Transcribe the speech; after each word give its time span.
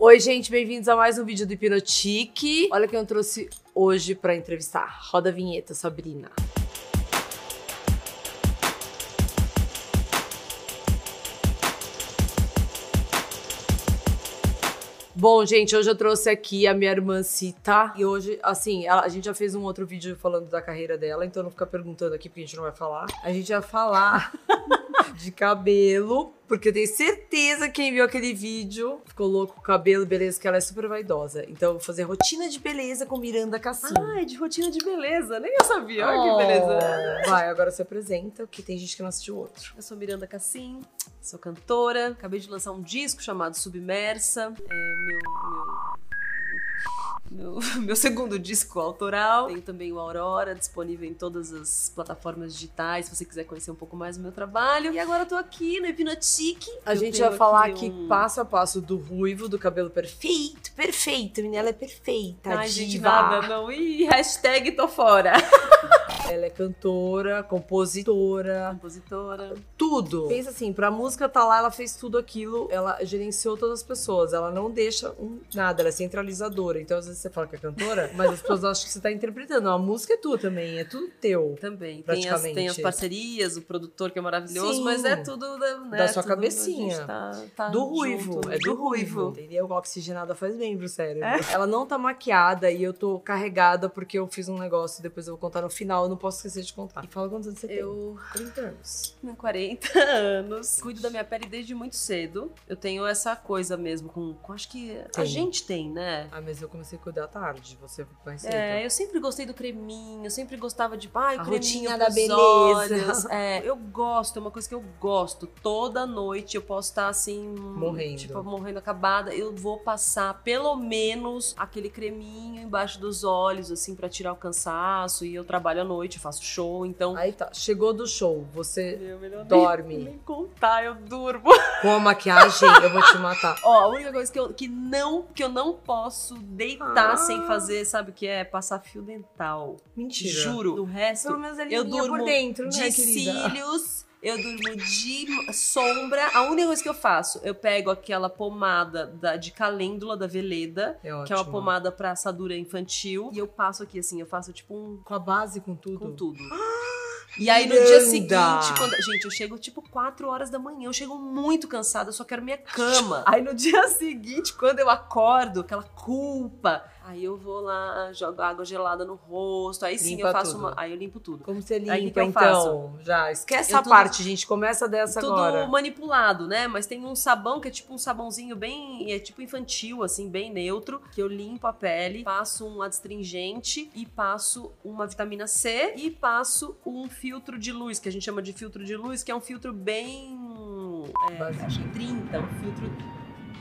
Oi, 0.00 0.18
gente, 0.18 0.50
bem-vindos 0.50 0.88
a 0.88 0.96
mais 0.96 1.18
um 1.18 1.24
vídeo 1.26 1.46
do 1.46 1.52
Hipnotique. 1.52 2.68
Olha 2.72 2.88
quem 2.88 2.98
eu 2.98 3.04
trouxe 3.04 3.50
hoje 3.74 4.14
pra 4.14 4.34
entrevistar. 4.34 4.98
Roda 5.10 5.28
a 5.28 5.32
vinheta, 5.32 5.74
Sabrina. 5.74 6.30
Bom, 15.14 15.44
gente, 15.44 15.76
hoje 15.76 15.90
eu 15.90 15.94
trouxe 15.96 16.30
aqui 16.30 16.66
a 16.66 16.72
minha 16.72 16.90
irmã 16.90 17.22
Cita. 17.22 17.92
E 17.96 18.04
hoje, 18.04 18.38
assim, 18.42 18.86
ela- 18.86 19.02
a 19.02 19.08
gente 19.08 19.24
já 19.24 19.34
fez 19.34 19.54
um 19.54 19.62
outro 19.62 19.84
vídeo 19.86 20.16
falando 20.16 20.48
da 20.48 20.62
carreira 20.62 20.96
dela, 20.96 21.26
então 21.26 21.42
não 21.42 21.50
fica 21.50 21.66
perguntando 21.66 22.14
aqui 22.14 22.28
porque 22.28 22.40
a 22.40 22.44
gente 22.46 22.56
não 22.56 22.62
vai 22.62 22.72
falar. 22.72 23.06
A 23.22 23.32
gente 23.32 23.50
vai 23.52 23.60
falar 23.60 24.32
de 25.14 25.30
cabelo, 25.30 26.32
porque 26.46 26.68
eu 26.68 26.72
tenho 26.72 26.86
certeza 26.86 27.66
que 27.68 27.74
quem 27.80 27.92
viu 27.92 28.04
aquele 28.04 28.34
vídeo 28.34 29.00
ficou 29.06 29.26
louco 29.26 29.54
com 29.54 29.60
o 29.60 29.62
cabelo, 29.62 30.04
beleza, 30.04 30.40
que 30.40 30.48
ela 30.48 30.56
é 30.56 30.60
super 30.60 30.88
vaidosa. 30.88 31.44
Então 31.48 31.70
eu 31.70 31.72
vou 31.74 31.82
fazer 31.82 32.02
rotina 32.02 32.48
de 32.48 32.58
beleza 32.58 33.06
com 33.06 33.18
Miranda 33.18 33.58
Cassim. 33.58 33.94
Ai, 34.16 34.24
de 34.24 34.36
rotina 34.36 34.70
de 34.70 34.84
beleza. 34.84 35.38
Nem 35.38 35.54
eu 35.58 35.64
sabia. 35.64 36.06
Olha 36.06 36.30
que 36.30 36.46
beleza. 36.46 36.78
Oh. 37.26 37.30
Vai, 37.30 37.48
agora 37.48 37.70
se 37.70 37.80
apresenta, 37.80 38.46
porque 38.46 38.62
tem 38.62 38.76
gente 38.76 38.96
que 38.96 39.02
não 39.02 39.08
assistiu 39.08 39.36
o 39.36 39.38
outro. 39.38 39.72
Eu 39.76 39.82
sou 39.82 39.96
Miranda 39.96 40.26
Cassim, 40.26 40.80
sou 41.22 41.38
cantora. 41.38 42.08
Acabei 42.08 42.40
de 42.40 42.50
lançar 42.50 42.72
um 42.72 42.82
disco 42.82 43.22
chamado 43.22 43.56
Submersa. 43.56 44.42
É 44.42 44.44
o 44.44 45.06
meu, 45.06 45.18
meu, 45.18 46.09
meu, 47.30 47.58
meu 47.80 47.94
segundo 47.96 48.38
disco 48.38 48.80
autoral. 48.80 49.46
Tenho 49.46 49.62
também 49.62 49.92
o 49.92 49.98
Aurora, 49.98 50.54
disponível 50.54 51.08
em 51.08 51.14
todas 51.14 51.52
as 51.52 51.92
plataformas 51.94 52.52
digitais, 52.54 53.06
se 53.06 53.14
você 53.14 53.24
quiser 53.24 53.44
conhecer 53.44 53.70
um 53.70 53.74
pouco 53.74 53.96
mais 53.96 54.16
do 54.16 54.22
meu 54.22 54.32
trabalho. 54.32 54.92
E 54.92 54.98
agora 54.98 55.22
eu 55.22 55.26
tô 55.26 55.36
aqui 55.36 55.80
no 55.80 55.86
Hipnotique. 55.86 56.70
A 56.84 56.94
gente 56.94 57.20
vai 57.20 57.32
falar 57.36 57.66
aqui 57.66 57.86
um- 57.86 58.08
passo 58.08 58.40
a 58.40 58.44
passo 58.44 58.80
do 58.80 58.96
ruivo, 58.96 59.48
do 59.48 59.58
cabelo 59.58 59.90
perfeito, 59.90 60.72
perfeito. 60.72 61.40
Menina, 61.42 61.58
ela 61.60 61.68
é 61.68 61.72
perfeita. 61.74 62.50
Ai, 62.58 62.68
gente, 62.68 62.90
diva. 62.92 63.08
nada, 63.08 63.46
não. 63.48 63.70
Ih, 63.70 64.04
hashtag 64.04 64.72
tô 64.72 64.88
fora. 64.88 65.32
Ela 66.30 66.46
é 66.46 66.50
cantora, 66.50 67.42
compositora, 67.42 68.70
Compositora. 68.74 69.54
tudo. 69.76 70.26
Pensa 70.28 70.50
assim, 70.50 70.72
pra 70.72 70.90
música 70.90 71.28
tá 71.28 71.44
lá, 71.44 71.58
ela 71.58 71.70
fez 71.70 71.96
tudo 71.96 72.16
aquilo, 72.18 72.68
ela 72.70 72.98
gerenciou 73.04 73.56
todas 73.56 73.80
as 73.80 73.82
pessoas, 73.82 74.32
ela 74.32 74.50
não 74.50 74.70
deixa 74.70 75.10
um, 75.18 75.38
nada, 75.54 75.82
ela 75.82 75.88
é 75.88 75.92
centralizadora. 75.92 76.80
Então 76.80 76.98
às 76.98 77.06
vezes 77.06 77.20
você 77.20 77.30
fala 77.30 77.46
que 77.46 77.56
é 77.56 77.58
cantora, 77.58 78.10
mas 78.14 78.30
as 78.32 78.40
pessoas 78.40 78.64
acham 78.64 78.84
que 78.84 78.90
você 78.92 79.00
tá 79.00 79.10
interpretando. 79.10 79.68
A 79.68 79.78
música 79.78 80.14
é 80.14 80.16
tua 80.16 80.38
também, 80.38 80.78
é 80.78 80.84
tudo 80.84 81.08
teu. 81.20 81.56
Também. 81.60 82.02
Tem 82.02 82.14
as, 82.14 82.24
tem 82.24 82.28
as 82.28 82.40
Praticamente. 82.42 82.82
parcerias, 82.82 83.56
o 83.56 83.62
produtor 83.62 84.10
que 84.10 84.18
é 84.18 84.22
maravilhoso, 84.22 84.74
Sim. 84.74 84.84
mas 84.84 85.04
é 85.04 85.16
tudo 85.16 85.58
da, 85.58 85.78
né, 85.80 85.98
Da 85.98 86.08
sua 86.08 86.22
tudo- 86.22 86.30
cabecinha. 86.34 87.04
Tá, 87.06 87.42
tá 87.56 87.68
Do 87.68 87.84
ruivo, 87.84 88.34
junto, 88.34 88.50
é 88.50 88.58
do, 88.58 88.74
ruivo. 88.74 89.30
Entendeu? 89.30 89.72
A 89.72 89.78
oxigenada 89.78 90.34
faz 90.34 90.56
bem 90.56 90.76
pro 90.76 90.88
cérebro. 90.88 91.28
Ela 91.50 91.66
não 91.66 91.86
tá 91.86 91.98
maquiada 91.98 92.70
e 92.70 92.82
eu 92.82 92.92
tô 92.92 93.18
carregada 93.18 93.88
porque 93.88 94.18
eu 94.18 94.26
fiz 94.26 94.48
um 94.48 94.58
negócio 94.58 95.00
e 95.00 95.02
depois 95.02 95.26
eu 95.26 95.34
vou 95.34 95.40
contar 95.40 95.62
no 95.62 95.70
final, 95.70 96.04
eu 96.04 96.08
não 96.10 96.16
posso 96.20 96.38
esquecer 96.38 96.62
de 96.62 96.72
contar. 96.72 97.04
E 97.04 97.08
fala 97.08 97.28
quantos 97.28 97.48
anos 97.48 97.58
você 97.60 97.66
Eu 97.72 98.16
tem? 98.34 98.44
30 98.46 98.60
anos. 98.60 99.16
tenho 99.20 99.36
40 99.36 99.98
anos, 99.98 100.80
cuido 100.80 101.00
da 101.00 101.10
minha 101.10 101.24
pele 101.24 101.46
desde 101.46 101.74
muito 101.74 101.96
cedo. 101.96 102.52
Eu 102.68 102.76
tenho 102.76 103.06
essa 103.06 103.34
coisa 103.34 103.76
mesmo 103.76 104.08
com, 104.08 104.34
com 104.34 104.52
acho 104.52 104.68
que 104.68 104.96
a 104.98 105.04
Tem. 105.08 105.26
gente 105.26 105.64
tem, 105.64 105.90
né? 105.90 106.28
Ah, 106.30 106.40
mas 106.40 106.60
eu 106.62 106.68
comecei 106.68 106.98
a 106.98 107.02
cuidar 107.02 107.26
tarde, 107.28 107.78
você 107.80 108.06
mais 108.24 108.42
cedo. 108.42 108.52
É, 108.54 108.84
eu 108.84 108.90
sempre 108.90 109.18
gostei 109.20 109.46
do 109.46 109.54
creminho, 109.54 110.24
eu 110.26 110.30
sempre 110.30 110.56
gostava 110.56 110.96
de, 110.96 111.10
ai, 111.14 111.36
o 111.36 111.40
A 111.40 111.44
creminho 111.44 111.50
rotina 111.90 111.98
da 111.98 112.10
beleza. 112.10 112.36
olhos. 112.36 113.24
É, 113.26 113.62
eu 113.68 113.76
gosto, 113.76 114.38
é 114.38 114.42
uma 114.42 114.50
coisa 114.50 114.68
que 114.68 114.74
eu 114.74 114.84
gosto. 115.00 115.46
Toda 115.46 116.06
noite 116.06 116.56
eu 116.56 116.62
posso 116.62 116.90
estar 116.90 117.08
assim, 117.08 117.40
Morrendo. 117.58 118.18
tipo, 118.18 118.42
morrendo 118.42 118.78
acabada, 118.78 119.34
eu 119.34 119.54
vou 119.54 119.78
passar 119.78 120.42
pelo 120.42 120.76
menos 120.76 121.54
aquele 121.56 121.88
creminho 121.88 122.62
embaixo 122.62 122.98
dos 123.00 123.24
olhos 123.24 123.70
assim 123.70 123.94
pra 123.94 124.08
tirar 124.08 124.32
o 124.32 124.36
cansaço 124.36 125.24
e 125.24 125.34
eu 125.34 125.44
trabalho 125.44 125.80
à 125.82 125.84
noite, 125.84 126.09
eu 126.16 126.22
faço 126.22 126.42
show, 126.44 126.84
então 126.86 127.16
Aí 127.16 127.32
tá, 127.32 127.50
chegou 127.52 127.92
do 127.92 128.06
show, 128.06 128.46
você 128.52 128.96
Meu, 129.20 129.44
dorme. 129.44 129.96
nem, 129.96 130.04
nem 130.04 130.18
contar, 130.18 130.84
eu 130.84 130.94
durmo. 130.94 131.50
com 131.82 131.90
a 131.90 131.98
maquiagem, 132.00 132.68
eu 132.82 132.90
vou 132.90 133.02
te 133.02 133.18
matar. 133.18 133.56
Ó, 133.64 133.72
a 133.80 133.88
única 133.88 134.12
coisa 134.12 134.30
que 134.32 134.38
eu, 134.38 134.52
que 134.52 134.68
não, 134.68 135.22
que 135.34 135.42
eu 135.42 135.48
não 135.48 135.72
posso 135.74 136.34
deitar 136.38 137.12
Ah. 137.12 137.16
sem 137.16 137.44
fazer, 137.46 137.84
sabe 137.84 138.10
o 138.10 138.14
que 138.14 138.26
é? 138.26 138.44
Passar 138.44 138.78
fio 138.80 139.02
dental. 139.02 139.76
Mentira. 139.96 140.32
Juro. 140.32 140.72
Do 140.76 140.84
resto, 140.84 141.28
Pelo 141.28 141.38
menos 141.40 141.58
eu 141.70 141.84
durmo 141.84 142.18
por 142.18 142.24
dentro, 142.24 142.64
né, 142.64 142.70
de 142.70 142.78
querida? 142.94 143.48
cílios, 143.48 144.06
eu 144.22 144.36
durmo 144.36 144.76
de 144.76 145.52
sombra. 145.52 146.28
A 146.34 146.42
única 146.42 146.66
coisa 146.66 146.82
que 146.82 146.88
eu 146.88 146.94
faço, 146.94 147.40
eu 147.42 147.54
pego 147.54 147.90
aquela 147.90 148.28
pomada 148.28 149.06
da- 149.06 149.36
de 149.36 149.50
calêndula 149.50 150.16
da 150.16 150.26
Veleda, 150.26 150.98
É 151.02 151.24
que 151.24 151.32
é 151.32 151.36
uma 151.36 151.44
pomada 151.44 151.90
pra 151.92 152.12
assadura 152.12 152.56
infantil, 152.56 153.30
e 153.32 153.38
eu 153.38 153.46
passo 153.48 153.82
aqui 153.82 153.98
assim, 153.98 154.20
eu 154.20 154.26
faço 154.26 154.52
tipo 154.52 154.74
um 154.74 155.00
Com 155.04 155.14
a 155.14 155.18
base, 155.18 155.60
com 155.60 155.74
tudo. 155.74 155.98
com 155.98 156.12
tudo. 156.12 156.38
E 157.38 157.48
aí 157.48 157.64
no 157.66 157.74
dia 157.74 158.00
seguinte, 158.00 158.32
quando... 158.76 158.90
gente, 159.00 159.24
eu 159.24 159.30
chego 159.30 159.56
tipo 159.56 159.80
4 159.90 160.28
horas 160.28 160.50
da 160.50 160.58
manhã, 160.58 160.88
eu 160.88 160.92
chego 160.92 161.16
muito 161.18 161.66
cansada, 161.68 162.08
eu 162.10 162.12
só 162.12 162.24
quero 162.24 162.42
minha 162.42 162.58
cama. 162.58 163.22
Aí 163.26 163.42
no 163.42 163.54
dia 163.54 163.88
seguinte, 163.88 164.52
quando 164.54 164.78
eu 164.78 164.88
acordo, 164.90 165.60
aquela 165.60 165.82
culpa, 165.82 166.84
aí 167.04 167.24
eu 167.24 167.36
vou 167.36 167.60
lá, 167.60 168.12
jogo 168.12 168.40
água 168.40 168.64
gelada 168.64 169.04
no 169.04 169.14
rosto, 169.14 169.84
aí 169.84 169.98
sim 169.98 170.16
Limpa 170.16 170.28
eu 170.28 170.32
faço 170.32 170.52
tudo. 170.52 170.60
uma, 170.60 170.74
aí 170.76 170.92
eu 170.92 170.96
limpo 170.96 171.18
tudo. 171.18 171.42
Como 171.44 171.60
você 171.60 171.74
Aí, 171.74 171.80
que 171.84 171.90
limpa, 171.96 172.12
que 172.14 172.20
eu 172.20 172.24
então? 172.24 172.98
Já, 173.02 173.32
esquece 173.32 173.72
essa 173.72 173.82
tudo- 173.82 173.90
parte, 173.90 174.22
gente. 174.22 174.46
Começa 174.46 174.88
dessa 174.88 175.20
tudo 175.20 175.32
agora. 175.34 175.66
manipulado, 175.66 176.46
né? 176.46 176.68
Mas 176.68 176.86
tem 176.86 177.04
um 177.04 177.14
sabão 177.16 177.58
que 177.60 177.66
é 177.68 177.70
tipo 177.70 177.92
um 177.92 177.98
sabãozinho 177.98 178.54
bem, 178.54 179.12
é 179.12 179.18
tipo 179.18 179.42
infantil, 179.42 180.02
assim, 180.04 180.28
bem 180.28 180.52
neutro, 180.52 181.00
que 181.12 181.20
eu 181.20 181.26
limpo 181.26 181.66
a 181.66 181.72
pele, 181.72 182.22
passo 182.22 182.64
um 182.66 182.80
adstringente 182.82 183.90
e 183.94 184.06
passo 184.06 184.72
uma 184.84 185.06
vitamina 185.06 185.46
C 185.46 185.94
e 185.96 186.10
passo 186.10 186.76
um 186.86 187.08
filtro 187.08 187.58
de 187.58 187.72
luz, 187.72 187.98
que 187.98 188.08
a 188.08 188.12
gente 188.12 188.24
chama 188.24 188.40
de 188.42 188.52
filtro 188.52 188.84
de 188.84 188.96
luz, 188.96 189.22
que 189.22 189.30
é 189.32 189.34
um 189.34 189.40
filtro 189.40 189.72
bem 189.80 190.38
é, 191.30 191.64
acho 191.64 191.80
que 191.80 191.88
30, 191.90 192.38
um 192.38 192.46
filtro 192.60 192.92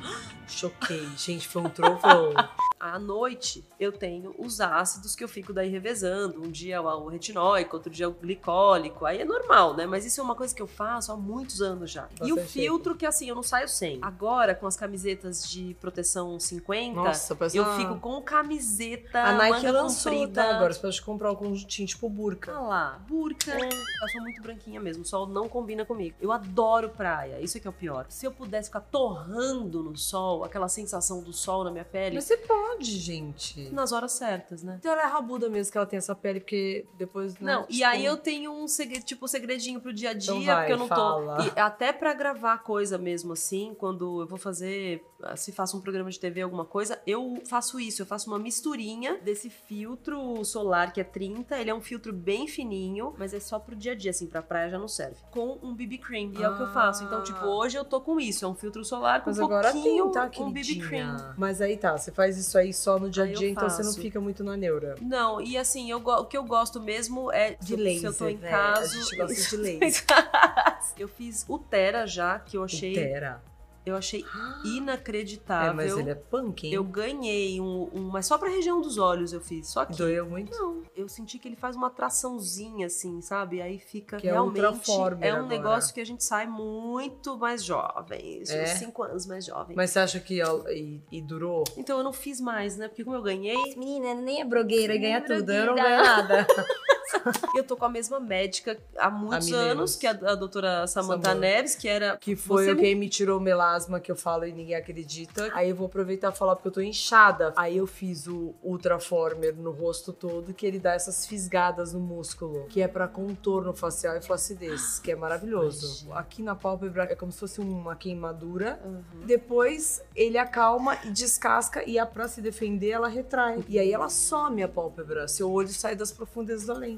Choquei. 0.48 1.08
Gente, 1.18 1.48
foi 1.48 1.62
um 1.62 1.70
trovão. 1.70 2.34
à 2.80 2.98
noite 2.98 3.64
eu 3.80 3.92
tenho 3.92 4.34
os 4.38 4.62
ácidos 4.62 5.16
que 5.16 5.24
eu 5.24 5.28
fico 5.28 5.52
daí 5.52 5.70
revezando. 5.70 6.42
Um 6.42 6.50
dia 6.50 6.76
é 6.76 6.80
o 6.80 7.08
retinóico, 7.08 7.76
outro 7.76 7.92
dia 7.92 8.06
é 8.06 8.08
o 8.08 8.12
glicólico. 8.14 9.06
Aí 9.06 9.22
é 9.22 9.26
normal, 9.26 9.76
né? 9.76 9.86
Mas 9.86 10.06
isso 10.06 10.22
é 10.22 10.24
uma 10.24 10.36
coisa 10.36 10.56
que 10.56 10.62
eu 10.62 10.68
faço 10.68 11.12
há 11.12 11.18
muitos 11.18 11.62
anos 11.62 11.92
já. 11.92 12.08
e 12.22 12.32
o 12.32 12.38
filtro 12.38 12.96
que 12.96 13.06
assim, 13.06 13.28
eu 13.30 13.36
não 13.36 13.44
saio 13.44 13.68
sem. 13.68 14.00
Agora, 14.02 14.54
com 14.56 14.66
as 14.68 14.76
camisetas 14.78 15.48
de 15.50 15.76
proteção 15.82 16.40
50, 16.40 16.96
Nossa, 16.96 17.38
eu 17.54 17.64
uma- 17.64 17.76
fico 17.78 17.96
com 18.00 18.22
camiseta. 18.22 19.20
A 19.22 19.34
Nike 19.34 19.68
lançou, 19.72 20.12
comprida. 20.12 20.44
tá? 20.44 20.56
Agora 20.56 20.74
você 20.74 20.80
pode 20.80 21.02
comprar 21.02 21.32
um 21.32 21.36
conjuntinho 21.36 21.88
tipo 21.88 22.10
burca. 22.10 22.54
Ah 22.56 22.60
lá, 22.62 23.00
burca. 23.08 23.52
Eu 23.52 24.10
sou 24.10 24.22
muito 24.22 24.42
branquinha 24.42 24.80
mesmo, 24.80 25.04
o 25.04 25.06
sol 25.06 25.28
não 25.28 25.48
combina 25.50 25.86
comigo. 25.86 26.16
Eu 26.22 26.32
adoro 26.32 26.90
praia, 26.90 27.40
isso 27.42 27.58
é 27.58 27.60
que 27.62 27.68
é 27.68 27.70
o 27.70 27.74
pior. 27.74 28.06
Se 28.10 28.26
eu 28.26 28.32
pudesse 28.32 28.70
ficar 28.70 28.82
torrando 28.82 29.84
no 29.84 29.98
sol, 29.98 30.44
aquela 30.44 30.68
sensação 30.68 31.22
do 31.22 31.34
sol 31.34 31.64
na 31.64 31.72
minha 31.72 31.86
pele, 31.86 32.16
Mas 32.16 32.24
você 32.26 32.38
pode, 32.38 32.69
gente. 32.80 33.70
nas 33.72 33.92
horas 33.92 34.12
certas, 34.14 34.64
né? 34.64 34.78
Então 34.80 34.92
ela 34.92 35.04
é 35.04 35.06
rabuda 35.06 35.50
mesmo 35.50 35.72
que 35.72 35.78
ela 35.78 35.88
tem 35.88 35.98
essa 35.98 36.16
pele, 36.16 36.40
porque 36.40 36.86
depois. 36.98 37.38
né, 37.40 37.54
Não, 37.54 37.64
e 37.70 37.74
tipo, 37.74 37.86
aí 37.86 38.06
eu 38.06 38.18
tenho 38.18 38.52
um 38.52 38.68
segredo, 38.68 39.04
tipo, 39.04 39.28
segredinho 39.28 39.80
pro 39.82 39.94
dia 39.94 40.12
a 40.12 40.14
dia, 40.14 40.34
Então 40.34 40.44
vai, 40.46 40.56
porque 40.58 40.74
eu 40.74 40.78
não 40.78 40.88
fala. 40.88 41.38
tô. 41.38 41.44
E 41.44 41.60
até 41.60 41.92
pra 41.94 42.14
gravar 42.14 42.58
coisa 42.60 42.98
mesmo 42.98 43.34
assim, 43.34 43.76
quando 43.78 44.22
eu 44.22 44.28
vou 44.28 44.38
fazer, 44.38 45.04
se 45.36 45.52
faço 45.52 45.78
um 45.78 45.82
programa 45.82 46.10
de 46.10 46.20
TV, 46.20 46.42
alguma 46.42 46.66
coisa, 46.66 47.00
eu 47.06 47.42
faço 47.48 47.80
isso, 47.80 48.02
eu 48.02 48.06
faço 48.06 48.30
uma 48.30 48.40
misturinha 48.40 49.18
desse 49.18 49.50
filtro 49.50 50.44
solar 50.46 50.92
que 50.94 51.02
é 51.02 51.04
30, 51.04 51.58
ele 51.60 51.70
é 51.70 51.74
um 51.74 51.82
filtro 51.82 52.12
bem 52.14 52.48
fininho, 52.48 53.14
mas 53.18 53.34
é 53.34 53.40
só 53.40 53.58
pro 53.60 53.76
dia 53.76 53.94
a 53.94 53.96
dia, 53.96 54.12
assim, 54.12 54.28
pra 54.28 54.42
praia 54.42 54.70
já 54.70 54.78
não 54.80 54.88
serve. 54.88 55.16
Com 55.32 55.58
um 55.62 55.74
BB 55.74 55.98
cream, 56.00 56.32
e 56.38 56.44
é 56.44 56.50
o 56.50 56.56
que 56.56 56.64
eu 56.64 56.72
faço. 56.74 57.04
Então, 57.04 57.20
Ah. 57.20 57.24
tipo, 57.24 57.46
hoje 57.46 57.78
eu 57.78 57.86
tô 57.86 58.00
com 58.02 58.20
isso, 58.20 58.46
é 58.46 58.48
um 58.48 58.56
filtro 58.56 58.84
solar 58.84 59.24
com 59.24 59.30
Mas 59.30 59.40
um 59.40 59.46
agora 59.46 59.72
pouquinho 59.72 60.10
tem, 60.12 60.30
tá, 60.32 60.32
um 60.44 60.52
BB 60.52 60.76
cream. 60.80 61.34
Mas 61.38 61.62
aí 61.62 61.78
tá, 61.78 61.98
você 61.98 62.12
faz 62.12 62.38
isso 62.38 62.58
aí 62.60 62.74
só 62.74 63.00
no 63.00 63.10
dia 63.10 63.24
a 63.24 63.28
dia, 63.28 63.50
então 63.50 63.70
você 63.70 63.84
não 63.84 63.94
fica 63.94 64.20
muito 64.20 64.44
na 64.44 64.56
neura. 64.56 64.96
Não, 65.02 65.42
e 65.42 65.58
assim, 65.58 65.90
eu, 65.90 65.98
o 66.00 66.26
que 66.26 66.38
eu 66.38 66.44
gosto 66.44 66.80
mesmo 66.80 67.32
é 67.32 67.56
De 67.60 67.76
laser, 67.76 68.00
se 68.00 68.06
eu 68.06 68.14
tô 68.14 68.28
em 68.28 68.38
né? 68.38 68.50
casa. 68.50 68.98
A 68.98 69.02
gente 69.02 69.16
gosta 69.18 69.34
de 69.36 69.58
laser. 69.80 70.06
eu 70.98 71.08
fiz 71.08 71.46
o 71.48 71.58
Tera 71.58 72.06
já, 72.06 72.40
que 72.40 72.58
eu 72.58 72.64
achei. 72.64 72.92
Intera. 72.92 73.42
Eu 73.90 73.96
achei 73.98 74.24
É, 74.66 74.68
inacreditável. 74.68 75.74
mas 75.74 75.96
ele 75.98 76.10
é 76.10 76.16
punk, 76.16 76.68
hein? 76.68 76.74
Eu 76.74 76.84
ganhei 76.84 77.60
um, 77.62 77.90
um- 77.94 78.10
Mas 78.10 78.26
só 78.26 78.38
pra 78.38 78.50
região 78.50 78.82
dos 78.82 78.98
olhos 78.98 79.34
eu 79.34 79.42
fiz. 79.42 79.68
Só 79.68 79.86
que. 79.86 79.96
Doeu 79.98 80.26
muito? 80.26 80.52
Não, 80.52 80.84
eu 80.96 81.08
senti 81.10 81.38
que 81.40 81.48
ele 81.48 81.56
faz 81.56 81.76
uma 81.76 81.88
atraçãozinha, 81.88 82.88
assim, 82.88 83.22
sabe? 83.22 83.62
Aí 83.62 83.80
fica 83.80 84.18
Que 84.18 84.28
é 84.28 84.32
realmente. 84.32 84.58
ultraformer 84.64 85.28
é 85.28 85.34
um 85.34 85.38
agora. 85.38 85.48
negócio 85.50 85.94
que 85.94 86.02
a 86.02 86.06
gente 86.06 86.24
sai 86.24 86.48
muito 86.48 87.38
mais 87.38 87.64
jovem. 87.64 88.42
É? 88.50 88.66
5 88.66 89.04
anos 89.04 89.26
mais 89.26 89.46
jovem. 89.46 89.76
Mas 89.76 89.92
você 89.92 90.00
acha 90.00 90.20
que 90.20 90.42
ó, 90.44 90.68
e, 90.70 91.02
e 91.12 91.22
durou? 91.22 91.64
Então 91.78 91.98
eu 91.98 92.04
não 92.04 92.14
fiz 92.14 92.40
mais, 92.42 92.78
né? 92.78 92.88
Porque 92.88 93.04
como 93.04 93.16
eu 93.16 93.22
ganhei. 93.24 93.56
Menina, 93.78 94.14
nem 94.14 94.42
é 94.42 94.46
blogueira 94.46 94.94
e 94.96 95.00
ganha 95.00 95.22
tudo, 95.22 95.52
eu 95.52 95.66
não 95.68 95.76
ganho 95.76 96.04
nada. 96.04 96.46
eu 97.56 97.64
tô 97.64 97.76
com 97.76 97.86
a 97.86 97.90
mesma 97.90 98.20
médica 98.20 98.78
há 98.98 99.10
muitos 99.10 99.52
anos, 99.52 99.96
que 99.96 100.08
é 100.08 100.12
a, 100.12 100.32
a 100.32 100.36
doutora 100.36 100.88
Samantha 100.88 101.30
Samantha. 101.30 101.36
Neves, 101.36 101.76
que 101.76 101.88
era. 101.88 102.18
Que 102.18 102.36
foi 102.36 102.66
Você 102.66 102.76
quem 102.76 102.96
me 102.96 103.10
tirou 103.10 103.40
o 103.40 103.42
melasma 103.42 104.00
que 104.00 104.12
eu 104.12 104.16
falo 104.16 104.46
e 104.46 104.52
ninguém 104.52 104.76
acredita. 104.76 105.50
Aí 105.54 105.70
eu 105.70 105.76
vou 105.76 105.88
aproveitar 105.88 106.32
e 106.32 106.36
falar 106.36 106.56
porque 106.56 106.68
eu 106.68 106.72
tô 106.72 106.82
inchada. 106.82 107.54
Aí 107.56 107.78
eu 107.78 107.88
fiz 107.88 108.28
o 108.28 108.54
Ultraformer 108.64 109.56
no 109.56 109.72
rosto 109.72 110.14
todo, 110.14 110.54
que 110.54 110.66
ele 110.66 110.80
dá 110.80 110.94
essas 110.94 111.26
fisgadas 111.26 111.94
no 111.94 112.00
músculo, 112.00 112.66
que 112.68 112.82
é 112.82 112.88
pra 112.88 113.08
contorno 113.08 113.74
facial 113.74 114.16
e 114.18 114.22
flacidez, 114.22 115.00
que 115.04 115.12
é 115.12 115.16
maravilhoso. 115.16 116.08
Ai, 116.12 116.20
Aqui 116.20 116.44
na 116.44 116.56
pálpebra 116.56 117.04
é 117.04 117.16
como 117.16 117.32
se 117.32 117.40
fosse 117.40 117.60
uma 117.60 117.96
queimadura. 117.96 118.80
Uhum. 118.86 119.26
Depois 119.26 120.04
ele 120.16 120.38
acalma 120.38 120.98
e 121.04 121.12
descasca 121.12 121.84
e 121.88 121.98
a 121.98 122.06
pra 122.06 122.28
se 122.28 122.42
defender 122.42 122.90
ela 122.90 123.08
retrai. 123.08 123.64
E 123.68 123.80
aí 123.80 123.92
ela 123.92 124.10
some 124.10 124.62
a 124.62 124.68
pálpebra, 124.68 125.28
seu 125.28 125.50
olho 125.52 125.70
sai 125.70 125.96
das 125.96 126.12
profundezas 126.12 126.70
além. 126.70 126.98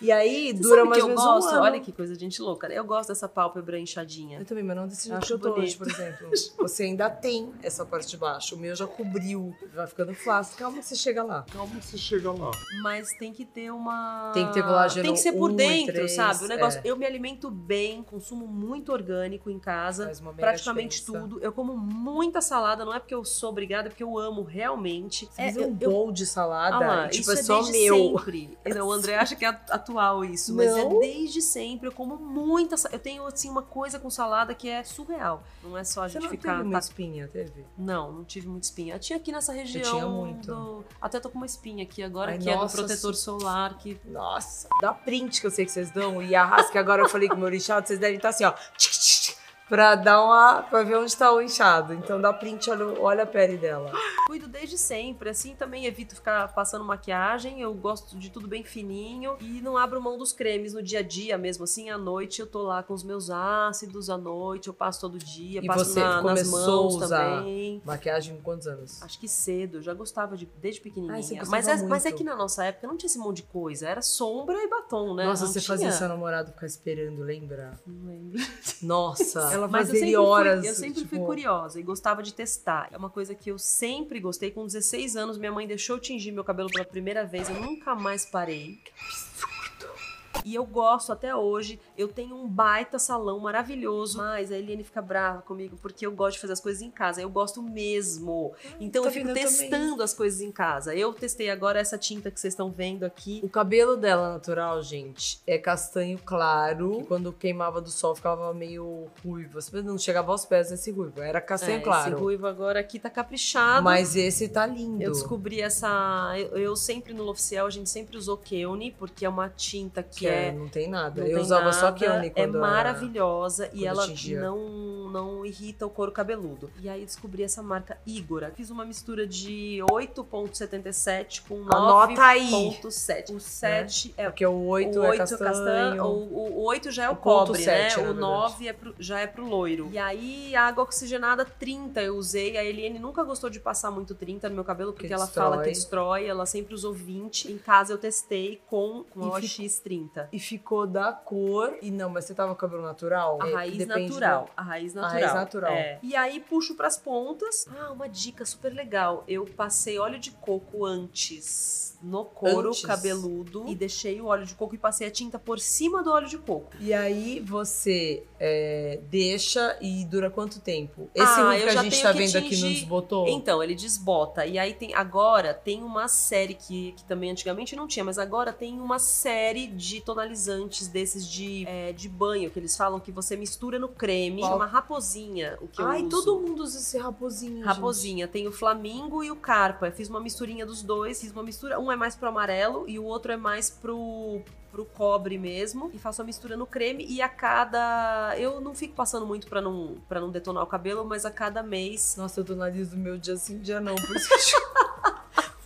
E 0.00 0.12
aí 0.12 0.48
Você 0.54 0.62
dura 0.62 0.84
mais 0.84 1.02
ou 1.02 1.04
eu 1.04 1.08
menos 1.08 1.22
um 1.22 1.26
gosto? 1.26 1.48
ano. 1.54 1.62
Olha 1.62 1.80
que 1.80 1.90
coisa 1.92 2.14
de 2.14 2.20
gente 2.20 2.40
louca. 2.42 2.68
né? 2.68 2.78
Eu 2.78 2.84
gosto 2.84 3.08
dessa 3.08 3.28
pálpebra 3.28 3.78
inchadinha. 3.78 4.38
Eu 4.40 4.44
também, 4.44 4.62
mas 4.64 4.76
não 4.76 4.86
desse 4.86 5.08
Eu 5.08 5.12
jeito 5.14 5.26
que 5.26 5.32
eu 5.32 5.38
tô 5.38 5.60
hoje, 5.60 5.76
por 5.76 5.88
exemplo. 5.88 6.30
Você 6.58 6.82
ainda 6.84 7.08
tem 7.10 7.52
essa 7.62 7.84
parte 7.84 8.08
de 8.08 8.16
baixo. 8.16 8.54
O 8.54 8.58
meu 8.58 8.74
já 8.74 8.86
cobriu. 8.86 9.54
Vai 9.74 9.86
ficando 9.86 10.14
flácido. 10.14 10.58
Calma 10.58 10.78
que 10.78 10.84
você 10.84 10.96
chega 10.96 11.22
lá. 11.22 11.44
Calma 11.52 11.74
que 11.76 11.84
você 11.86 11.96
chega 11.98 12.30
lá. 12.30 12.50
Mas 12.82 13.12
tem 13.18 13.32
que 13.32 13.44
ter 13.44 13.70
uma. 13.70 14.30
Tem 14.34 14.46
que 14.48 14.54
ter 14.54 14.62
colágeno 14.62 15.02
Tem 15.02 15.12
que 15.14 15.20
ser 15.20 15.32
por 15.32 15.50
um 15.50 15.54
dentro, 15.56 15.94
três, 15.94 16.12
sabe? 16.12 16.44
O 16.44 16.48
negócio. 16.48 16.80
é. 16.84 16.88
Eu 16.88 16.96
me 16.96 17.06
alimento 17.06 17.50
bem, 17.50 18.02
consumo 18.02 18.46
muito 18.46 18.92
orgânico 18.92 19.50
em 19.50 19.58
casa. 19.58 20.06
Faz 20.06 20.20
uma 20.20 20.32
mega 20.32 20.42
Praticamente 20.48 20.98
diferença. 21.00 21.26
tudo. 21.28 21.40
Eu 21.42 21.52
como 21.52 21.76
muita 21.76 22.40
salada, 22.40 22.84
não 22.84 22.94
é 22.94 22.98
porque 22.98 23.14
eu 23.14 23.24
sou 23.24 23.50
obrigada, 23.50 23.88
é 23.88 23.90
porque 23.90 24.02
eu 24.04 24.18
amo 24.18 24.42
realmente. 24.42 25.26
Você 25.30 25.42
É, 25.42 25.46
fazer 25.48 25.60
eu, 25.64 25.68
um 25.68 25.76
eu- 25.80 25.90
bowl 25.90 26.12
de 26.12 26.26
salada, 26.26 26.76
Ah 26.76 26.80
lá, 26.80 27.08
tipo, 27.08 27.22
isso 27.22 27.30
é, 27.30 27.34
é 27.34 27.42
só 27.42 27.62
meu. 27.70 28.18
sempre. 28.18 28.58
O 28.86 28.92
André 28.92 29.16
acha 29.16 29.34
que 29.34 29.44
é 29.44 29.48
atual 29.86 30.24
isso, 30.24 30.54
mas 30.54 30.66
é 30.76 30.84
Não. 30.84 30.98
desde 30.98 31.40
sempre. 31.40 31.88
Eu 31.88 31.92
como 31.92 32.16
muita. 32.16 32.74
Eu 32.92 32.98
tenho 32.98 33.24
assim 33.26 33.48
uma 33.48 33.62
coisa 33.62 33.98
com 33.98 34.10
salada 34.10 34.54
que 34.54 34.68
é 34.68 34.82
surreal. 34.82 35.42
Não 35.62 35.76
é 35.78 35.84
só 35.84 36.02
a 36.04 36.08
Você 36.08 36.14
gente 36.14 36.22
não 36.24 36.30
ficar. 36.30 36.52
teve 36.56 36.62
uma 36.64 36.72
tá- 36.72 36.78
espinha, 36.78 37.28
teve? 37.28 37.64
Não, 37.78 38.12
não 38.12 38.24
tive 38.24 38.48
muita 38.48 38.66
espinha. 38.66 38.94
Eu 38.94 38.98
tinha 38.98 39.16
aqui 39.16 39.30
nessa 39.32 39.52
região. 39.52 39.82
tinha 39.90 40.06
muito. 40.06 40.46
do- 40.46 40.84
Até 41.00 41.20
tô 41.20 41.30
com 41.30 41.36
uma 41.38 41.46
espinha 41.46 41.84
aqui 41.84 42.02
agora, 42.02 42.32
Ai, 42.32 42.38
que 42.38 42.50
é 42.50 42.54
do 42.54 42.58
nossa, 42.62 42.76
protetor 42.76 43.14
solar. 43.14 43.78
Que 43.78 43.98
Nossa, 44.06 44.68
dá 44.80 44.92
print 44.92 45.40
que 45.40 45.46
eu 45.46 45.50
sei 45.50 45.64
que 45.64 45.70
vocês 45.72 45.90
dão. 45.90 46.22
E 46.22 46.34
arrasta 46.34 46.72
que 46.72 46.78
agora 46.78 47.02
eu 47.02 47.08
falei 47.08 47.28
com 47.28 47.34
o 47.36 47.38
meu 47.38 47.48
lixado, 47.48 47.86
vocês 47.86 47.98
devem 47.98 48.16
estar 48.16 48.30
assim, 48.30 48.44
ó. 48.44 48.52
tchic, 48.76 48.98
tchic, 48.98 49.15
Pra 49.68 49.96
dar 49.96 50.22
uma. 50.22 50.62
pra 50.62 50.84
ver 50.84 50.96
onde 50.96 51.16
tá 51.16 51.32
o 51.32 51.42
inchado. 51.42 51.92
Então 51.92 52.20
dá 52.20 52.32
print, 52.32 52.70
olha, 52.70 52.84
olha 53.00 53.22
a 53.24 53.26
pele 53.26 53.56
dela. 53.56 53.90
cuido 54.26 54.46
desde 54.46 54.78
sempre. 54.78 55.28
Assim 55.30 55.56
também 55.56 55.86
evito 55.86 56.14
ficar 56.14 56.52
passando 56.54 56.84
maquiagem. 56.84 57.60
Eu 57.60 57.74
gosto 57.74 58.16
de 58.16 58.30
tudo 58.30 58.46
bem 58.46 58.62
fininho. 58.62 59.36
E 59.40 59.60
não 59.60 59.76
abro 59.76 60.00
mão 60.00 60.16
dos 60.16 60.32
cremes 60.32 60.72
no 60.72 60.82
dia 60.82 61.00
a 61.00 61.02
dia 61.02 61.36
mesmo. 61.36 61.64
Assim, 61.64 61.90
à 61.90 61.98
noite 61.98 62.40
eu 62.40 62.46
tô 62.46 62.62
lá 62.62 62.80
com 62.82 62.94
os 62.94 63.02
meus 63.02 63.28
ácidos. 63.28 64.08
À 64.08 64.16
noite 64.16 64.68
eu 64.68 64.74
passo 64.74 65.00
todo 65.00 65.18
dia. 65.18 65.60
E 65.62 65.66
passo 65.66 65.84
você 65.86 66.00
na- 66.00 66.22
nas 66.22 66.22
começou 66.22 66.82
mãos 66.84 67.02
a 67.02 67.04
usar 67.06 67.36
também. 67.38 67.82
Maquiagem 67.84 68.36
com 68.36 68.42
quantos 68.42 68.68
anos? 68.68 69.02
Acho 69.02 69.18
que 69.18 69.26
cedo, 69.28 69.78
eu 69.78 69.82
já 69.82 69.94
gostava 69.94 70.36
de, 70.36 70.46
desde 70.60 70.78
Ai, 70.80 70.84
pequenininha. 70.84 71.18
gostava 71.40 71.50
mas, 71.50 71.66
é, 71.68 71.82
mas 71.86 72.06
é 72.06 72.12
que 72.12 72.22
na 72.22 72.36
nossa 72.36 72.64
época 72.64 72.86
não 72.86 72.96
tinha 72.96 73.08
esse 73.08 73.18
monte 73.18 73.38
de 73.38 73.42
coisa. 73.44 73.88
Era 73.88 74.00
sombra 74.00 74.56
e 74.62 74.68
batom, 74.68 75.12
né? 75.14 75.24
Nossa, 75.24 75.44
Não 75.44 75.52
você 75.52 75.60
tinha. 75.60 75.76
fazia 75.76 75.90
seu 75.92 76.06
namorado 76.08 76.52
ficar 76.52 76.66
esperando, 76.66 77.20
lembra? 77.22 77.72
Não 77.84 78.06
lembro. 78.06 78.40
Nossa, 78.82 79.55
ela 79.56 79.68
Mas 79.68 79.88
eu 79.88 79.94
sempre, 79.96 80.16
horas. 80.16 80.60
fui, 80.60 80.68
eu 80.68 80.74
sempre 80.74 81.00
fui 81.00 81.18
tipo, 81.18 81.26
curiosa 81.26 81.80
e 81.80 81.82
gostava 81.82 82.22
de 82.22 82.32
testar. 82.32 82.88
É 82.92 82.96
uma 82.96 83.10
coisa 83.10 83.34
que 83.34 83.50
eu 83.50 83.58
sempre 83.58 84.20
gostei. 84.20 84.50
Com 84.50 84.66
16 84.66 85.16
anos, 85.16 85.38
minha 85.38 85.52
mãe 85.52 85.66
deixou 85.66 85.96
eu 85.96 86.00
tingir 86.00 86.32
meu 86.32 86.44
cabelo 86.44 86.70
pela 86.70 86.84
primeira 86.84 87.24
vez. 87.24 87.48
Eu 87.48 87.60
nunca 87.60 87.94
mais 87.94 88.24
parei. 88.24 88.78
E 90.46 90.54
eu 90.54 90.64
gosto 90.64 91.10
até 91.10 91.34
hoje. 91.34 91.80
Eu 91.98 92.06
tenho 92.06 92.36
um 92.36 92.46
baita 92.46 93.00
salão 93.00 93.40
maravilhoso. 93.40 94.16
Mas 94.18 94.52
a 94.52 94.56
Eliane 94.56 94.84
fica 94.84 95.02
brava 95.02 95.42
comigo 95.42 95.76
porque 95.82 96.06
eu 96.06 96.12
gosto 96.12 96.34
de 96.34 96.40
fazer 96.40 96.52
as 96.52 96.60
coisas 96.60 96.80
em 96.82 96.90
casa. 96.90 97.20
Eu 97.20 97.28
gosto 97.28 97.60
mesmo. 97.60 98.54
Então 98.78 99.02
tá 99.02 99.08
eu 99.08 99.12
fico? 99.12 99.28
Eu 99.28 99.34
também. 99.34 99.44
testando 99.44 100.02
as 100.04 100.14
coisas 100.14 100.40
em 100.40 100.52
casa. 100.52 100.94
Eu 100.94 101.12
testei 101.12 101.50
agora 101.50 101.80
essa 101.80 101.98
tinta 101.98 102.30
que 102.30 102.38
vocês 102.38 102.52
estão 102.52 102.70
vendo 102.70 103.02
aqui. 103.02 103.40
O 103.42 103.48
cabelo 103.48 103.96
dela 103.96 104.34
natural, 104.34 104.80
gente, 104.82 105.40
é 105.44 105.58
castanho 105.58 106.16
claro. 106.24 106.98
que 106.98 107.04
quando 107.06 107.32
queimava 107.32 107.80
do 107.80 107.90
sol 107.90 108.14
ficava 108.14 108.54
meio 108.54 109.08
ruivo. 109.24 109.58
Não 109.82 109.98
chegava 109.98 110.30
aos 110.30 110.44
pés 110.44 110.70
desse 110.70 110.92
ruivo. 110.92 111.20
Era 111.20 111.40
castanho 111.40 111.78
É, 111.78 111.80
claro. 111.80 112.12
Esse 112.12 112.22
ruivo 112.22 112.46
agora 112.46 112.78
aqui 112.78 113.00
tá 113.00 113.10
caprichado. 113.10 113.82
Mas 113.82 114.14
esse 114.14 114.48
tá 114.48 114.64
lindo. 114.64 115.02
Eu 115.02 115.10
descobri 115.10 115.60
essa. 115.60 116.32
Eu, 116.36 116.56
eu 116.56 116.76
sempre 116.76 117.12
no 117.12 117.26
Oficial, 117.28 117.66
a 117.66 117.70
gente 117.70 117.90
sempre 117.90 118.16
usou 118.16 118.36
Keone, 118.36 118.92
porque 118.92 119.24
é 119.24 119.28
uma 119.28 119.48
tinta 119.48 120.02
que, 120.02 120.20
que 120.20 120.26
é, 120.28 120.35
é. 120.36 120.52
não 120.52 120.68
tem 120.68 120.88
nada. 120.88 121.20
não 121.20 121.26
eu 121.28 121.34
tem 121.34 121.42
usava 121.42 121.72
só 121.72 121.86
nada, 121.86 121.96
Keone 121.98 122.26
É 122.26 122.30
quando 122.30 122.56
era- 122.56 122.66
maravilhosa 122.66 123.66
e 123.72 123.78
quando 123.80 123.84
ela 123.86 124.06
tingia. 124.06 124.40
não, 124.40 125.05
não 125.16 125.44
irrita 125.46 125.86
o 125.86 125.90
couro 125.90 126.12
cabeludo. 126.12 126.70
E 126.80 126.88
aí 126.88 127.04
descobri 127.04 127.42
essa 127.42 127.62
marca 127.62 127.98
Igora. 128.06 128.52
Fiz 128.54 128.70
uma 128.70 128.84
mistura 128.84 129.26
de 129.26 129.80
8,77 129.90 131.42
com 131.48 131.62
Anota 131.74 132.22
aí. 132.22 132.50
9,7. 132.50 133.34
O 133.34 133.40
7 133.40 134.14
é 134.16 134.24
Porque 134.26 134.46
o 134.46 134.66
8 134.66 134.98
o 134.98 135.04
é 135.04 135.08
8 135.10 135.38
castanho. 135.38 136.04
o, 136.04 136.08
o, 136.08 136.58
o 136.60 136.64
8 136.64 136.90
já 136.90 137.04
é 137.04 137.08
o, 137.10 137.12
O 137.12 137.16
cobre, 137.16 137.62
sete, 137.62 137.96
né? 137.98 138.02
na 138.04 138.10
O 138.10 138.14
verdade. 138.14 138.20
9 138.20 138.68
é 138.68 138.72
pro- 138.72 138.94
já 138.98 139.20
é 139.20 139.26
pro 139.26 139.46
loiro. 139.46 139.88
E 139.92 139.98
aí, 139.98 140.54
a 140.54 140.62
água 140.66 140.84
oxigenada 140.84 141.44
30 141.44 142.02
eu 142.02 142.16
usei. 142.16 142.56
A 142.56 142.64
Eliane 142.64 142.98
nunca 142.98 143.22
gostou 143.24 143.50
de 143.50 143.58
passar 143.60 143.90
muito 143.90 144.14
30 144.14 144.48
no 144.48 144.54
meu 144.54 144.64
cabelo, 144.64 144.92
porque 144.92 145.06
Que 145.08 145.12
ela 145.14 145.24
destrói. 145.24 145.44
fala 145.50 145.62
que 145.62 145.68
destrói. 145.70 146.26
Ela 146.26 146.46
sempre 146.46 146.74
usou 146.74 146.92
20. 146.92 147.50
Em 147.52 147.58
casa 147.58 147.92
eu 147.92 147.98
testei 147.98 148.60
com, 148.66 149.04
com 149.10 149.34
a 149.34 149.40
E 149.40 149.44
OX 149.44 149.78
30. 149.80 150.28
E 150.32 150.38
ficou 150.38 150.86
da 150.86 151.12
cor. 151.12 151.74
E 151.82 151.90
não, 151.90 152.10
mas 152.10 152.24
você 152.24 152.34
tava 152.34 152.50
com 152.52 152.56
cabelo 152.56 152.82
natural? 152.82 153.38
A 153.42 153.48
É, 153.48 153.54
raiz 153.54 153.86
natural. 153.86 154.48
A 154.56 154.62
raiz 154.62 154.96
A 154.96 155.00
natural. 155.06 155.22
raiz 155.22 155.34
natural. 155.34 155.72
É. 155.72 155.98
E 156.02 156.14
aí 156.16 156.40
puxo 156.40 156.74
pras 156.74 156.96
pontas. 156.96 157.66
Ah, 157.78 157.90
uma 157.92 158.08
dica 158.08 158.44
super 158.44 158.72
legal. 158.72 159.24
Eu 159.26 159.44
passei 159.46 159.98
óleo 159.98 160.18
de 160.18 160.30
coco 160.30 160.84
antes 160.84 161.86
no 162.02 162.24
couro 162.26 162.68
Antes? 162.68 162.84
cabeludo 162.84 163.64
e 163.66 163.74
deixei 163.74 164.20
o 164.20 164.26
óleo 164.26 164.44
de 164.44 164.54
coco 164.54 164.74
e 164.74 164.78
passei 164.78 165.08
a 165.08 165.10
tinta 165.10 165.38
por 165.38 165.58
cima 165.58 166.02
do 166.02 166.10
óleo 166.12 166.28
de 166.28 166.36
coco. 166.38 166.70
E 166.78 166.92
aí 166.92 167.40
você 167.40 168.22
é, 168.38 169.00
deixa 169.10 169.76
e 169.80 170.04
dura 170.04 170.30
quanto 170.30 170.60
tempo? 170.60 171.08
Esse 171.14 171.40
Ah, 171.40 171.56
eu 171.58 171.62
que 171.68 171.78
a 171.78 171.82
gente 171.82 172.02
tá 172.02 172.12
vendo 172.12 172.36
aqui 172.36 172.50
tingir- 172.50 172.68
nos 172.80 172.82
botou. 172.84 173.26
Então, 173.28 173.62
ele 173.62 173.74
desbota. 173.74 174.44
E 174.44 174.58
aí 174.58 174.74
tem. 174.74 174.94
Agora 174.94 175.54
tem 175.54 175.82
uma 175.82 176.06
série 176.06 176.54
que, 176.54 176.92
que 176.92 177.04
também 177.04 177.30
antigamente 177.30 177.74
não 177.74 177.86
tinha, 177.88 178.04
mas 178.04 178.18
agora 178.18 178.52
tem 178.52 178.78
uma 178.78 178.98
série 178.98 179.66
de 179.66 180.00
tonalizantes 180.02 180.88
desses 180.88 181.26
de, 181.26 181.66
é, 181.66 181.92
de 181.92 182.08
banho, 182.08 182.50
que 182.50 182.58
eles 182.58 182.76
falam 182.76 183.00
que 183.00 183.10
você 183.10 183.36
mistura 183.36 183.78
no 183.78 183.88
creme. 183.88 184.42
Qual? 184.42 184.52
Chama 184.52 184.66
raposinha, 184.96 185.58
o 185.60 185.68
que 185.68 185.80
eu 185.80 185.86
Ai, 185.86 186.00
uso. 186.02 186.08
todo 186.08 186.40
mundo 186.40 186.62
usa 186.62 186.78
esse 186.78 186.98
raposinho. 186.98 187.56
gente. 187.56 187.64
Raposinha, 187.66 188.26
tem 188.28 188.48
o 188.48 188.52
Flamingo 188.52 189.22
e 189.22 189.30
o 189.30 189.36
Carpa. 189.36 189.86
Eu 189.88 189.92
fiz 189.92 190.08
uma 190.08 190.20
misturinha 190.20 190.64
dos 190.64 190.82
dois, 190.82 191.20
fiz 191.20 191.30
uma 191.32 191.42
mistura. 191.42 191.78
Um 191.78 191.92
é 191.92 191.96
mais 191.96 192.16
pro 192.16 192.28
amarelo 192.28 192.88
e 192.88 192.98
o 192.98 193.04
outro 193.04 193.30
é 193.32 193.36
mais 193.36 193.68
pro, 193.68 194.40
pro 194.70 194.84
cobre 194.86 195.36
mesmo. 195.38 195.90
E 195.92 195.98
faço 195.98 196.22
a 196.22 196.24
mistura 196.24 196.56
no 196.56 196.66
creme 196.66 197.04
e 197.06 197.20
a 197.20 197.28
cada. 197.28 198.34
Eu 198.38 198.60
não 198.60 198.74
fico 198.74 198.94
passando 198.94 199.26
muito 199.26 199.46
pra 199.46 199.60
não, 199.60 199.96
pra 200.08 200.20
não 200.20 200.30
detonar 200.30 200.62
o 200.62 200.66
cabelo, 200.66 201.04
mas 201.04 201.24
a 201.26 201.30
cada 201.30 201.62
mês. 201.62 202.14
Nossa, 202.16 202.40
eu 202.40 202.44
tô 202.44 202.54
nariz 202.54 202.88
do 202.88 202.96
meu 202.96 203.18
dia 203.18 203.36
sim, 203.36 203.58
dia 203.58 203.80
não. 203.80 203.94
Por 203.94 204.16
isso 204.16 204.28
que 204.28 204.36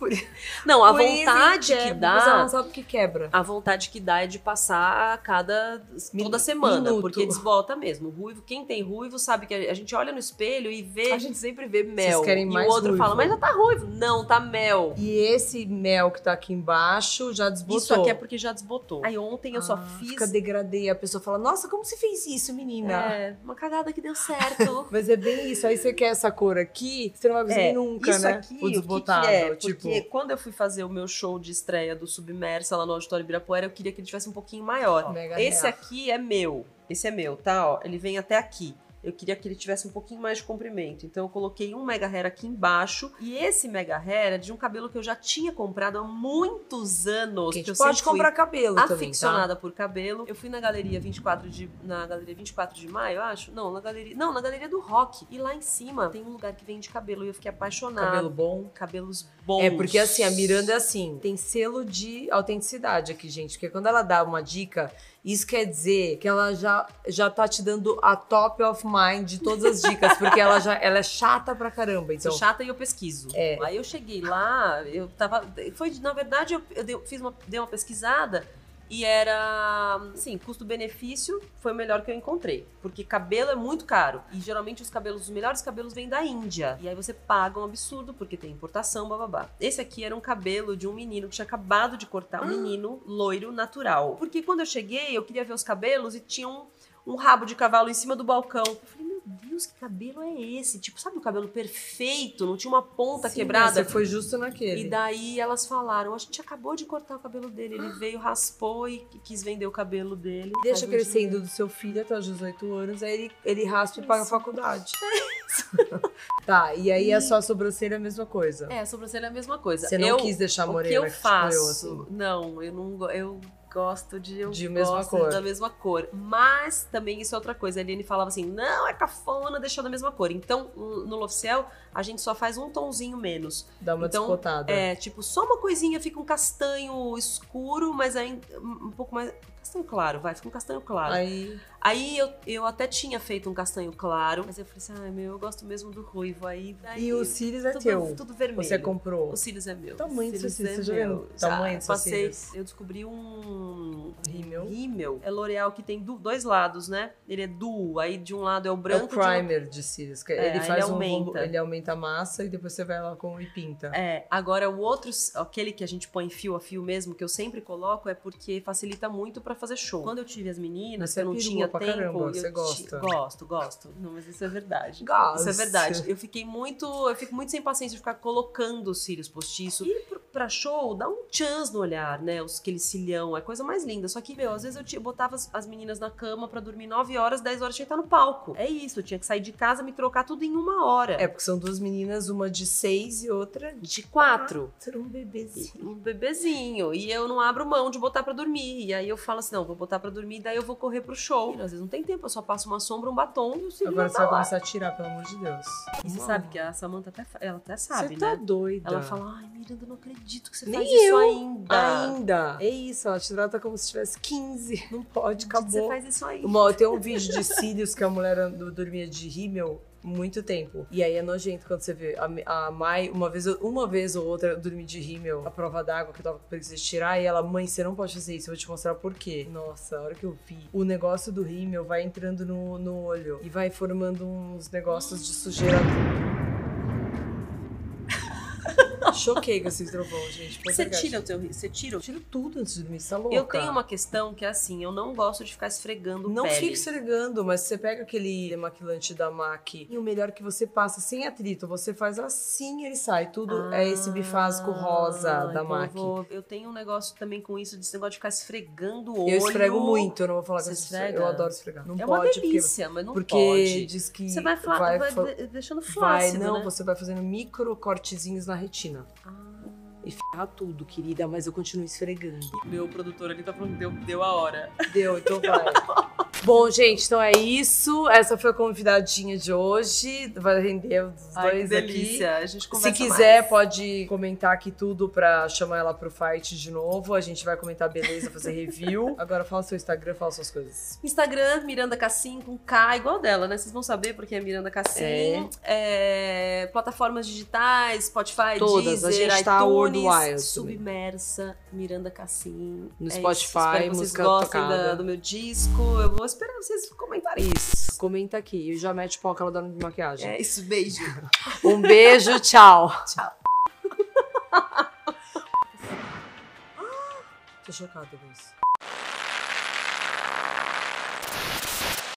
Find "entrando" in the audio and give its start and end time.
232.01-232.45